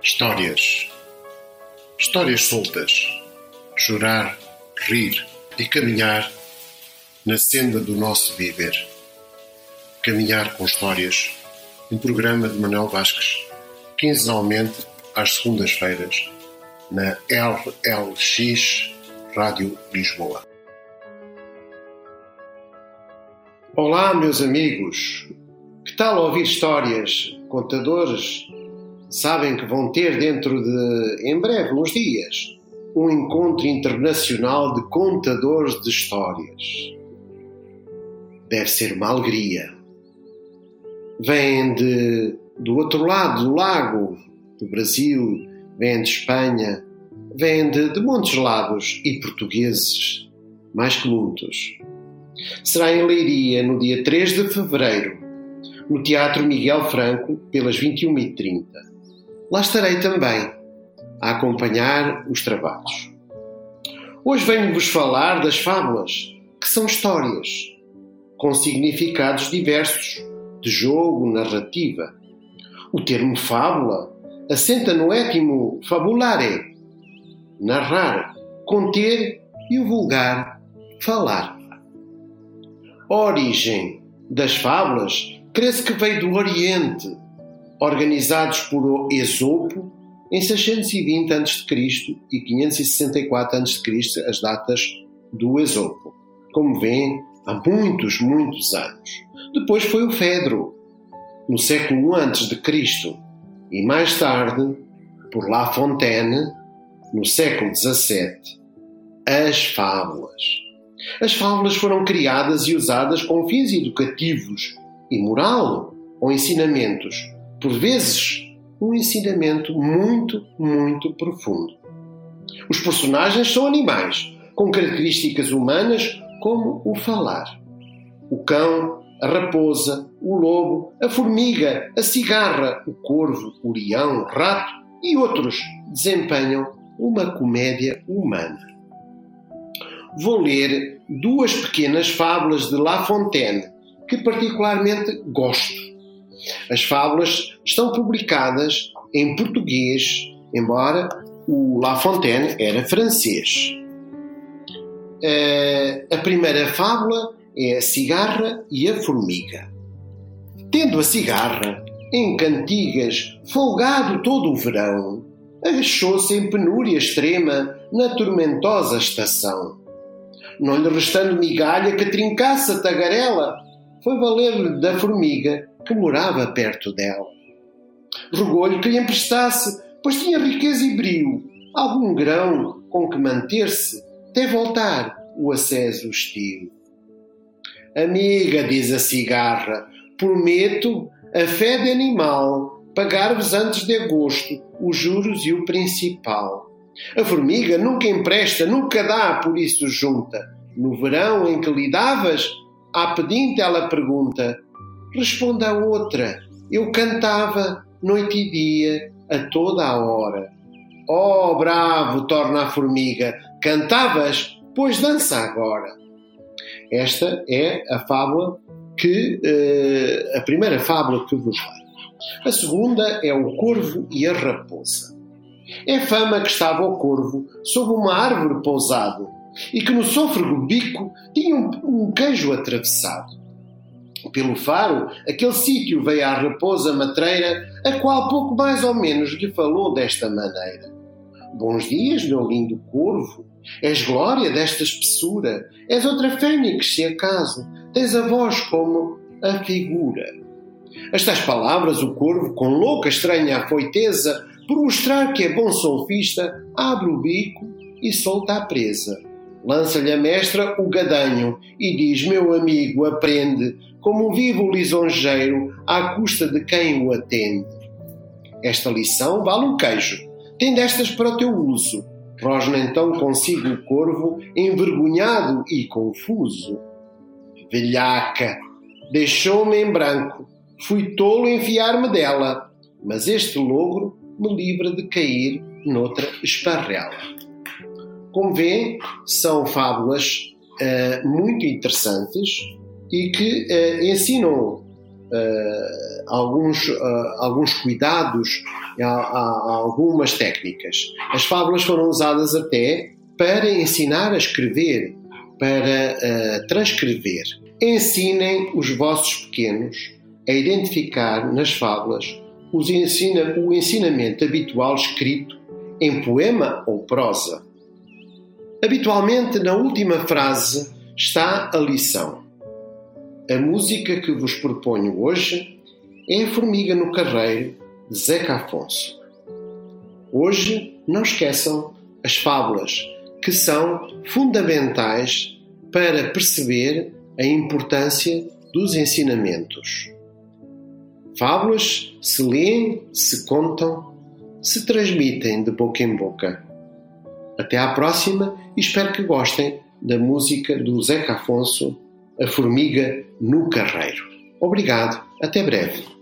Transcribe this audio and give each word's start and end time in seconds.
Histórias. 0.00 0.88
Histórias 1.98 2.44
soltas. 2.44 2.92
Chorar, 3.76 4.38
rir 4.86 5.26
e 5.58 5.66
caminhar 5.66 6.30
na 7.26 7.36
senda 7.36 7.80
do 7.80 7.96
nosso 7.96 8.34
viver. 8.36 8.86
Caminhar 10.02 10.56
com 10.56 10.64
histórias. 10.64 11.32
Um 11.90 11.98
programa 11.98 12.48
de 12.48 12.56
Manuel 12.58 12.86
Vasques, 12.86 13.44
quinzenalmente 13.98 14.86
às 15.16 15.34
segundas-feiras, 15.34 16.30
na 16.92 17.16
LLX 17.28 18.94
Rádio 19.34 19.76
Lisboa. 19.92 20.44
Olá, 23.74 24.14
meus 24.14 24.40
amigos. 24.40 25.26
Que 25.84 25.96
tal 25.96 26.22
ouvir 26.22 26.42
histórias, 26.42 27.36
contadores? 27.48 28.46
Sabem 29.10 29.56
que 29.56 29.64
vão 29.64 29.90
ter 29.90 30.18
dentro 30.18 30.62
de, 30.62 31.28
em 31.30 31.40
breve, 31.40 31.72
uns 31.72 31.92
dias, 31.92 32.58
um 32.94 33.10
encontro 33.10 33.66
internacional 33.66 34.74
de 34.74 34.82
contadores 34.90 35.80
de 35.80 35.88
histórias. 35.88 36.62
Deve 38.50 38.68
ser 38.68 38.92
uma 38.92 39.08
alegria. 39.08 39.72
Vêm 41.20 41.74
de, 41.74 42.36
do 42.58 42.76
outro 42.76 43.06
lado 43.06 43.44
do 43.44 43.54
lago, 43.54 44.18
do 44.58 44.66
Brasil, 44.68 45.46
vêm 45.78 46.02
de 46.02 46.08
Espanha, 46.10 46.84
vêm 47.34 47.70
de, 47.70 47.90
de 47.90 48.00
muitos 48.00 48.34
lados 48.34 49.00
e 49.04 49.20
portugueses, 49.20 50.28
mais 50.74 50.96
que 50.96 51.08
muitos. 51.08 51.78
Será 52.62 52.94
em 52.94 53.06
Leiria, 53.06 53.62
no 53.62 53.78
dia 53.78 54.04
3 54.04 54.34
de 54.34 54.48
fevereiro, 54.48 55.18
no 55.88 56.02
Teatro 56.02 56.44
Miguel 56.44 56.84
Franco, 56.90 57.36
pelas 57.50 57.80
21h30. 57.80 58.66
Lá 59.50 59.62
estarei 59.62 59.98
também, 60.00 60.52
a 61.22 61.30
acompanhar 61.30 62.26
os 62.28 62.44
trabalhos. 62.44 63.10
Hoje 64.22 64.44
venho-vos 64.44 64.88
falar 64.88 65.40
das 65.40 65.58
fábulas, 65.58 66.34
que 66.60 66.68
são 66.68 66.84
histórias, 66.84 67.48
com 68.36 68.52
significados 68.52 69.50
diversos, 69.50 70.22
de 70.60 70.68
jogo, 70.68 71.32
narrativa. 71.32 72.14
O 72.92 73.00
termo 73.00 73.38
fábula 73.38 74.12
assenta 74.50 74.92
no 74.92 75.10
étimo 75.10 75.80
fabulare, 75.88 76.76
narrar, 77.58 78.34
conter 78.66 79.40
e 79.70 79.78
o 79.78 79.86
vulgar, 79.86 80.60
falar. 81.00 81.58
A 83.08 83.14
origem 83.14 84.02
das 84.28 84.56
fábulas 84.56 85.40
crê-se 85.54 85.82
que 85.82 85.94
veio 85.94 86.20
do 86.20 86.36
Oriente, 86.36 87.16
organizados 87.80 88.60
por 88.62 89.08
Esopo 89.12 89.92
em 90.30 90.40
620 90.40 91.32
a.C. 91.32 92.16
e 92.30 92.40
564 92.40 93.58
a.C., 93.58 94.24
as 94.28 94.40
datas 94.40 94.82
do 95.32 95.58
Esopo. 95.58 96.14
Como 96.52 96.78
vêem, 96.80 97.22
há 97.46 97.62
muitos, 97.66 98.20
muitos 98.20 98.74
anos. 98.74 99.10
Depois 99.54 99.84
foi 99.84 100.06
o 100.06 100.10
Fedro, 100.10 100.74
no 101.48 101.58
século 101.58 102.16
I 102.16 102.20
a.C., 102.20 103.16
e 103.70 103.84
mais 103.84 104.18
tarde, 104.18 104.76
por 105.30 105.48
La 105.48 105.72
Fontaine, 105.72 106.52
no 107.12 107.24
século 107.24 107.74
XVII, 107.74 108.38
as 109.26 109.66
fábulas. 109.66 110.42
As 111.20 111.34
fábulas 111.34 111.76
foram 111.76 112.04
criadas 112.04 112.66
e 112.66 112.74
usadas 112.74 113.22
com 113.22 113.46
fins 113.48 113.72
educativos 113.72 114.74
e 115.10 115.18
moral 115.18 115.94
ou 116.20 116.32
ensinamentos, 116.32 117.14
por 117.60 117.72
vezes 117.72 118.48
um 118.80 118.94
ensinamento 118.94 119.72
muito, 119.72 120.44
muito 120.58 121.12
profundo. 121.14 121.76
Os 122.68 122.80
personagens 122.80 123.52
são 123.52 123.66
animais, 123.66 124.32
com 124.54 124.70
características 124.70 125.50
humanas 125.50 126.20
como 126.40 126.82
o 126.84 126.94
falar. 126.94 127.58
O 128.30 128.44
cão, 128.44 129.02
a 129.22 129.26
raposa, 129.26 130.08
o 130.20 130.36
lobo, 130.36 130.92
a 131.02 131.08
formiga, 131.08 131.90
a 131.96 132.02
cigarra, 132.02 132.82
o 132.86 132.92
corvo, 132.92 133.52
o 133.62 133.72
leão, 133.72 134.22
o 134.22 134.24
rato 134.24 134.72
e 135.02 135.16
outros 135.16 135.60
desempenham 135.92 136.66
uma 136.98 137.32
comédia 137.32 138.02
humana. 138.08 138.58
Vou 140.20 140.40
ler 140.40 141.00
duas 141.08 141.52
pequenas 141.54 142.08
fábulas 142.08 142.68
de 142.68 142.76
La 142.76 143.04
Fontaine 143.04 143.64
que 144.08 144.18
particularmente 144.18 145.22
gosto. 145.26 145.88
As 146.70 146.82
fábulas 146.82 147.58
estão 147.64 147.92
publicadas 147.92 148.92
em 149.14 149.34
português, 149.36 150.30
embora 150.54 151.08
o 151.46 151.80
La 151.80 151.96
Fontaine 151.96 152.54
era 152.58 152.84
francês. 152.84 153.74
Eh, 155.22 156.06
a 156.12 156.18
primeira 156.18 156.68
fábula 156.68 157.34
é 157.56 157.78
a 157.78 157.82
cigarra 157.82 158.64
e 158.70 158.88
a 158.88 158.94
formiga. 159.02 159.68
Tendo 160.70 160.98
a 160.98 161.02
cigarra, 161.02 161.84
em 162.12 162.36
cantigas, 162.36 163.38
folgado 163.52 164.22
todo 164.22 164.50
o 164.50 164.56
verão, 164.56 165.24
achou-se 165.64 166.34
em 166.34 166.48
penúria 166.48 166.96
extrema 166.96 167.76
na 167.92 168.10
tormentosa 168.10 168.98
estação. 168.98 169.78
Não 170.60 170.76
lhe 170.76 170.88
restando 170.88 171.38
migalha 171.38 171.96
que 171.96 172.06
trincasse 172.06 172.72
a 172.72 172.80
tagarela, 172.80 173.56
foi 174.02 174.18
valer-lhe 174.18 174.80
da 174.80 174.98
formiga 174.98 175.67
que 175.88 175.94
morava 175.94 176.46
perto 176.52 176.92
dela. 176.92 177.26
Rogou-lhe 178.32 178.78
que 178.78 178.90
lhe 178.90 178.98
emprestasse, 178.98 179.82
pois 180.02 180.22
tinha 180.22 180.38
riqueza 180.38 180.84
e 180.84 180.96
brio, 180.96 181.42
algum 181.74 182.14
grão 182.14 182.82
com 182.90 183.08
que 183.08 183.18
manter-se 183.18 184.02
até 184.30 184.46
voltar 184.46 185.16
o 185.36 185.50
aceso 185.50 186.10
estio. 186.10 186.70
Amiga, 187.96 188.64
diz 188.64 188.92
a 188.92 188.98
cigarra, 188.98 189.88
prometo, 190.18 191.08
a 191.34 191.46
fé 191.46 191.78
de 191.78 191.90
animal, 191.90 192.84
pagar-vos 192.94 193.54
antes 193.54 193.86
de 193.86 193.96
agosto 193.96 194.62
os 194.80 194.96
juros 194.96 195.44
e 195.44 195.52
o 195.52 195.64
principal. 195.64 196.70
A 197.16 197.24
formiga 197.24 197.78
nunca 197.78 198.06
empresta, 198.06 198.66
nunca 198.66 199.02
dá, 199.02 199.40
por 199.42 199.56
isso 199.56 199.88
junta. 199.88 200.38
No 200.76 201.00
verão 201.00 201.48
em 201.48 201.60
que 201.60 201.70
lhe 201.70 201.90
davas, 201.90 202.50
à 202.94 203.14
pedinte 203.14 203.60
ela 203.60 203.88
pergunta: 203.88 204.58
Responde 205.14 205.64
a 205.64 205.72
outra: 205.72 206.42
Eu 206.70 206.92
cantava 206.92 207.84
noite 208.02 208.38
e 208.38 208.50
dia, 208.50 209.12
a 209.30 209.38
toda 209.50 209.84
a 209.84 209.98
hora. 209.98 210.50
Oh, 211.08 211.56
bravo, 211.56 212.26
torna 212.26 212.64
a 212.64 212.70
formiga, 212.70 213.38
cantavas, 213.62 214.58
pois 214.74 215.00
dança 215.00 215.38
agora. 215.38 215.96
Esta 216.92 217.44
é 217.48 217.82
a 217.92 218.00
fábula 218.00 218.58
que 218.96 219.40
uh, 219.44 220.38
a 220.38 220.40
primeira 220.42 220.78
fábula 220.78 221.26
que 221.26 221.36
vos 221.36 221.58
falo. 221.58 221.88
A 222.44 222.52
segunda 222.52 223.20
é 223.24 223.32
o 223.32 223.56
corvo 223.56 224.06
e 224.10 224.26
a 224.26 224.32
raposa. 224.32 225.16
É 225.86 226.00
fama 226.00 226.40
que 226.40 226.50
estava 226.50 226.84
o 226.84 226.98
corvo 226.98 227.46
sob 227.62 227.92
uma 227.92 228.14
árvore 228.14 228.62
pousado 228.62 229.28
e 229.72 229.80
que 229.80 229.92
no 229.92 230.02
sôfrego 230.02 230.66
bico 230.66 231.12
tinha 231.34 231.54
um, 231.54 231.70
um 231.84 232.12
queijo 232.12 232.52
atravessado. 232.52 233.47
Pelo 234.32 234.56
faro, 234.56 235.08
aquele 235.28 235.52
sítio 235.52 236.02
veio 236.02 236.24
à 236.24 236.34
raposa 236.34 236.92
matreira, 236.92 237.68
a 237.84 238.00
qual 238.00 238.28
pouco 238.28 238.56
mais 238.56 238.82
ou 238.82 238.94
menos 238.94 239.32
lhe 239.32 239.50
falou 239.52 239.94
desta 239.94 240.28
maneira. 240.28 240.92
Bons 241.54 241.88
dias, 241.88 242.24
meu 242.24 242.46
lindo 242.46 242.78
corvo. 242.90 243.46
És 243.82 244.02
glória 244.02 244.50
desta 244.50 244.82
espessura. 244.82 245.68
És 245.88 246.04
outra 246.04 246.36
fênix, 246.38 246.94
se 246.94 247.04
acaso. 247.04 247.66
Tens 247.92 248.14
a 248.14 248.26
voz 248.26 248.60
como 248.62 249.18
a 249.42 249.64
figura. 249.64 250.24
Estas 251.12 251.40
palavras, 251.40 252.02
o 252.02 252.14
corvo, 252.14 252.54
com 252.54 252.68
louca 252.68 253.08
estranha 253.08 253.58
afoiteza, 253.58 254.46
por 254.66 254.78
mostrar 254.82 255.32
que 255.32 255.44
é 255.44 255.54
bom 255.54 255.70
solfista, 255.72 256.64
abre 256.76 257.10
o 257.10 257.20
bico 257.20 257.66
e 258.02 258.12
solta 258.12 258.54
a 258.54 258.66
presa. 258.66 259.18
Lança-lhe 259.64 260.12
a 260.12 260.16
mestra 260.16 260.80
o 260.80 260.88
gadanho 260.88 261.58
e 261.78 261.96
diz: 261.96 262.26
Meu 262.26 262.54
amigo, 262.54 263.04
aprende, 263.04 263.76
como 264.00 264.32
vive 264.32 264.60
o 264.60 264.70
lisonjeiro 264.70 265.74
à 265.86 266.14
custa 266.14 266.46
de 266.48 266.64
quem 266.64 267.06
o 267.06 267.12
atende. 267.12 267.66
Esta 268.62 268.90
lição 268.90 269.44
vale 269.44 269.66
um 269.66 269.76
queijo. 269.76 270.26
Tem 270.58 270.74
destas 270.74 271.10
para 271.10 271.30
o 271.30 271.36
teu 271.36 271.54
uso. 271.54 272.04
Rosna 272.40 272.78
então 272.78 273.12
consigo 273.12 273.68
o 273.68 273.84
corvo, 273.84 274.38
envergonhado 274.56 275.64
e 275.68 275.86
confuso. 275.86 276.78
Velhaca, 277.70 278.56
deixou-me 279.10 279.76
em 279.76 279.92
branco. 279.92 280.48
Fui 280.82 281.16
tolo 281.16 281.48
enfiar-me 281.48 282.08
dela, 282.08 282.70
mas 283.04 283.26
este 283.26 283.58
logro 283.58 284.16
me 284.38 284.54
livra 284.54 284.92
de 284.94 285.08
cair 285.08 285.62
noutra 285.84 286.28
esparrela. 286.42 287.37
Como 288.32 288.54
vêem, 288.54 288.98
são 289.26 289.66
fábulas 289.66 290.38
uh, 290.80 291.28
muito 291.28 291.64
interessantes 291.64 292.50
e 293.10 293.30
que 293.30 293.66
uh, 293.70 294.04
ensinam 294.04 294.74
uh, 294.74 296.24
alguns, 296.26 296.88
uh, 296.88 297.34
alguns 297.38 297.74
cuidados, 297.74 298.62
há, 299.00 299.06
há, 299.06 299.74
algumas 299.76 300.34
técnicas. 300.34 300.96
As 301.32 301.44
fábulas 301.44 301.82
foram 301.82 302.08
usadas 302.08 302.54
até 302.54 303.12
para 303.36 303.70
ensinar 303.70 304.32
a 304.32 304.36
escrever, 304.36 305.16
para 305.58 306.16
uh, 306.16 306.66
transcrever. 306.66 307.44
Ensinem 307.80 308.72
os 308.74 308.96
vossos 308.96 309.46
pequenos 309.46 309.96
a 310.48 310.52
identificar 310.52 311.52
nas 311.52 311.72
fábulas 311.72 312.26
ensina, 312.72 313.54
o 313.58 313.72
ensinamento 313.72 314.44
habitual 314.44 314.94
escrito 314.94 315.56
em 316.00 316.20
poema 316.22 316.84
ou 316.86 317.04
prosa. 317.04 317.62
Habitualmente, 318.82 319.58
na 319.58 319.74
última 319.74 320.20
frase 320.20 320.94
está 321.16 321.68
a 321.74 321.78
lição. 321.78 322.44
A 323.50 323.56
música 323.56 324.20
que 324.20 324.30
vos 324.30 324.54
proponho 324.54 325.20
hoje 325.20 325.80
é 326.28 326.44
A 326.44 326.48
Formiga 326.48 326.94
no 326.94 327.10
Carreiro, 327.10 327.74
de 328.08 328.16
Zeca 328.16 328.54
Afonso. 328.54 329.18
Hoje, 330.32 330.96
não 331.08 331.22
esqueçam 331.22 331.92
as 332.22 332.36
fábulas, 332.36 333.04
que 333.42 333.50
são 333.50 334.22
fundamentais 334.26 335.58
para 335.90 336.30
perceber 336.30 337.12
a 337.36 337.44
importância 337.44 338.46
dos 338.72 338.94
ensinamentos. 338.94 340.08
Fábulas 341.36 342.16
se 342.22 342.42
leem, 342.42 343.02
se 343.12 343.44
contam, 343.44 344.14
se 344.62 344.86
transmitem 344.86 345.64
de 345.64 345.72
boca 345.72 346.02
em 346.02 346.14
boca. 346.14 346.67
Até 347.58 347.76
à 347.76 347.92
próxima 347.92 348.56
e 348.76 348.80
espero 348.80 349.12
que 349.12 349.22
gostem 349.22 349.80
da 350.00 350.16
música 350.16 350.78
do 350.78 351.02
Zeca 351.02 351.32
Afonso, 351.32 351.98
A 352.40 352.46
Formiga 352.46 353.24
no 353.40 353.68
Carreiro. 353.68 354.24
Obrigado, 354.60 355.20
até 355.42 355.64
breve. 355.64 356.18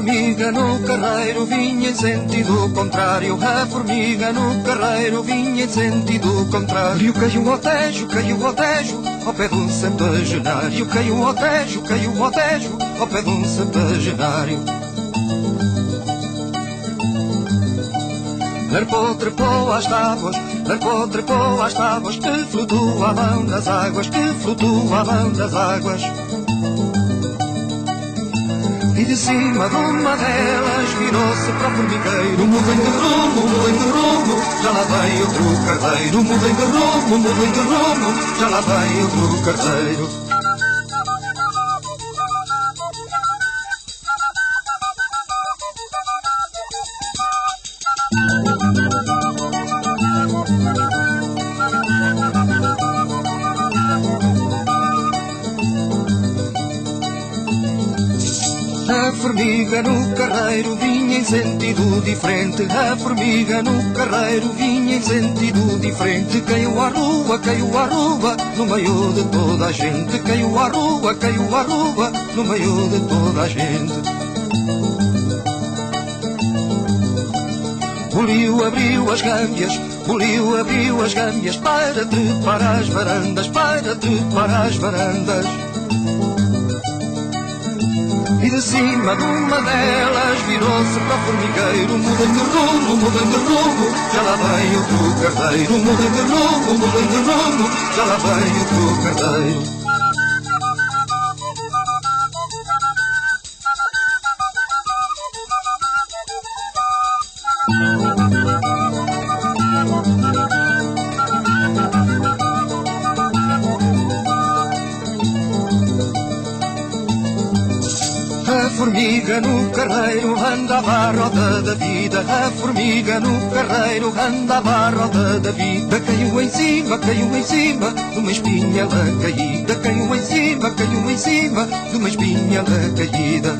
Formiga 0.00 0.50
no 0.50 0.80
carreiro 0.80 1.44
vinha 1.44 1.90
em 1.90 1.94
sentido 1.94 2.70
contrário. 2.72 3.38
A 3.42 3.66
formiga 3.66 4.32
no 4.32 4.64
carreiro 4.64 5.22
vinha 5.22 5.64
em 5.64 5.68
sentido 5.68 6.48
contrário. 6.50 7.12
Caiu 7.12 7.50
ao 7.50 7.58
tejo, 7.58 8.06
caiu 8.06 8.46
ao 8.46 8.54
tejo, 8.54 9.02
ao 9.26 9.34
pé 9.34 9.48
de 9.48 9.54
um 9.54 9.68
centenário. 9.68 10.86
Caiu 10.86 11.26
ao 11.26 11.34
tejo, 11.34 11.82
caiu 11.82 12.24
ao 12.24 12.30
tejo, 12.30 12.78
ao 12.98 13.06
pé 13.06 13.22
de 13.22 13.28
um 13.28 13.44
centenário. 13.44 14.58
Larpou, 18.72 19.14
trepou 19.16 19.72
às 19.72 19.84
tábuas, 19.84 20.36
larpou, 20.66 21.08
trepou 21.08 21.62
às 21.62 21.74
tábuas 21.74 22.16
que 22.16 22.44
flutuavam 22.46 23.42
nas 23.42 23.68
águas, 23.68 24.08
que 24.08 24.34
flutuavam 24.40 25.30
nas 25.30 25.54
águas. 25.54 26.02
E 29.00 29.04
de 29.06 29.16
cima 29.16 29.66
de 29.66 29.76
uma 29.76 30.14
delas 30.14 30.90
virou-se 30.98 31.50
para 31.52 31.68
o 31.68 31.70
formigueiro. 31.70 32.46
Mudem 32.46 32.76
de 32.76 32.90
rumo, 32.90 33.48
mudem 33.48 33.78
de 33.78 33.88
rumo 33.88 34.42
Já 34.62 34.70
lá 34.72 34.82
vai 34.82 35.22
outro 35.22 35.64
carteiro. 35.64 36.22
Mudem 36.22 36.54
de 36.54 36.62
rumo, 36.64 37.18
mudem 37.18 37.50
de 37.50 37.60
rumo 37.60 38.38
Já 38.38 38.48
lá 38.50 38.60
vai 38.60 39.00
outro 39.00 39.42
carteiro 39.42 40.29
formiga 59.70 59.82
no 59.82 60.16
carreiro 60.16 60.74
vinha 60.74 61.18
em 61.18 61.24
sentido 61.24 62.00
diferente. 62.02 62.66
A 62.70 62.96
formiga 62.96 63.62
no 63.62 63.94
carreiro 63.94 64.48
vinha 64.54 64.96
em 64.96 65.02
sentido 65.02 65.78
diferente. 65.78 66.40
Caiu 66.40 66.80
à 66.80 66.88
rua, 66.88 67.38
caiu 67.38 67.78
à 67.78 67.84
rua, 67.84 68.36
no 68.56 68.66
meio 68.66 69.12
de 69.12 69.24
toda 69.30 69.66
a 69.66 69.72
gente. 69.72 70.18
Caiu 70.18 70.58
à 70.58 70.68
rua, 70.68 71.14
caiu 71.14 71.54
à 71.54 71.62
rua, 71.62 72.12
no 72.34 72.44
meio 72.44 72.88
de 72.88 73.00
toda 73.08 73.42
a 73.42 73.48
gente. 73.48 73.94
Boliu 78.12 78.64
abriu 78.64 79.12
as 79.12 79.22
gâmbias, 79.22 79.80
Boliu 80.04 80.58
abriu 80.58 81.00
as 81.00 81.14
gâmbias 81.14 81.56
para 81.56 82.04
trepar 82.06 82.60
as 82.60 82.88
varandas, 82.88 83.46
para 83.46 83.94
trepar 83.94 84.66
as 84.66 84.76
varandas. 84.76 85.69
De 88.50 88.60
cima 88.60 89.14
de 89.14 89.22
uma 89.22 89.62
delas 89.62 90.40
virou-se 90.40 90.98
para 90.98 91.14
o 91.14 91.20
formigueiro 91.20 91.98
Mudem 91.98 92.32
de 92.32 92.40
rumo, 92.40 92.96
mudem 92.96 93.28
de 93.28 93.36
rumo 93.36 93.94
Já 94.12 94.22
lá 94.22 94.36
vem 94.36 94.76
outro 94.76 95.22
carteiro 95.22 95.72
Mudem 95.78 96.10
de 96.10 96.20
rumo, 96.20 96.78
mudem 96.78 97.06
de 97.06 97.16
rumo 97.16 97.70
Já 97.94 98.04
lá 98.06 98.16
vem 98.16 98.58
outro 98.58 99.02
carteiro 99.04 99.79
formiga 118.80 119.42
no 119.42 119.68
carreiro 119.72 120.34
andava 120.42 120.90
à 120.90 121.10
roda 121.10 121.60
da 121.60 121.74
vida. 121.74 122.24
A 122.26 122.50
formiga 122.50 123.20
no 123.20 123.50
carreiro 123.50 124.10
andava 124.18 124.70
à 124.70 124.88
roda 124.88 125.38
da 125.38 125.50
vida. 125.50 126.00
Caiu 126.00 126.40
em 126.40 126.48
cima, 126.48 126.98
caiu 126.98 127.36
em 127.36 127.42
cima 127.42 127.92
de 127.92 128.18
uma 128.18 128.32
espinhela 128.32 129.04
caída. 129.20 129.74
Caiu 129.74 130.14
em 130.14 130.22
cima, 130.22 130.70
caiu 130.70 131.10
em 131.10 131.18
cima 131.18 131.66
de 131.90 131.96
uma 131.96 132.08
espinhela 132.08 132.78
caída. 132.96 133.58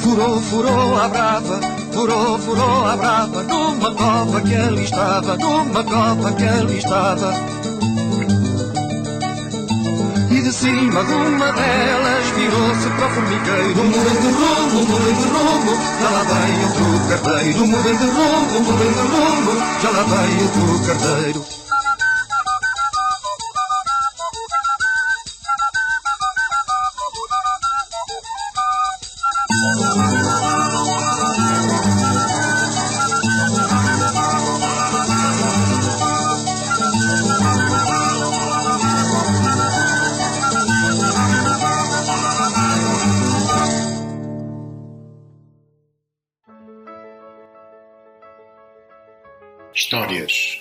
Furou, 0.00 0.40
furou 0.40 0.98
a 1.00 1.08
brava, 1.08 1.60
furou, 1.92 2.38
furou 2.38 2.86
a 2.86 2.96
brava, 2.96 3.42
numa 3.42 3.92
cova 3.92 4.40
que 4.40 4.54
ali 4.54 4.84
estava, 4.84 5.36
numa 5.36 5.82
cova 5.82 6.32
que 6.32 6.44
ali 6.44 6.78
estava 6.78 7.57
de 10.48 10.54
cima 10.54 11.04
de 11.04 11.12
uma 11.12 11.52
delas 11.52 12.30
virou-se 12.30 12.88
para 12.96 13.06
o 13.06 13.10
formigueiro. 13.10 13.84
Mudem 13.84 14.20
de 14.20 14.28
rumo, 14.28 14.86
mudem 14.86 15.14
de 15.14 15.28
rumo, 15.28 15.72
já 16.00 16.08
lá 16.08 16.22
vai 16.22 16.64
outro 16.64 17.08
carteiro. 17.08 17.66
Mudem 17.66 17.96
de 17.96 18.06
rumo, 18.06 18.60
mudem 18.62 18.92
de 18.92 19.00
rumo, 19.00 19.52
já 19.82 19.90
lá 19.90 20.02
vai 20.04 20.30
outro 20.42 20.86
carteiro. 20.86 21.67
Histórias. 49.88 50.60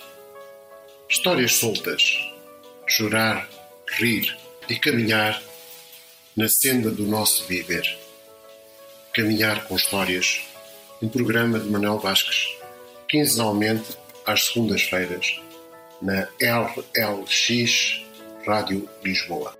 Histórias 1.10 1.56
soltas. 1.56 2.02
Chorar, 2.88 3.50
rir 4.00 4.38
e 4.70 4.80
caminhar 4.80 5.44
na 6.34 6.48
senda 6.48 6.90
do 6.90 7.04
nosso 7.04 7.44
viver. 7.44 7.84
Caminhar 9.14 9.68
com 9.68 9.76
histórias. 9.76 10.40
Um 11.02 11.10
programa 11.10 11.60
de 11.60 11.70
Manuel 11.70 12.00
Vasques, 12.00 12.56
quinzenalmente 13.10 13.98
às 14.26 14.46
segundas-feiras, 14.46 15.42
na 16.02 16.30
LLX 16.40 18.02
Rádio 18.46 18.88
Lisboa. 19.04 19.57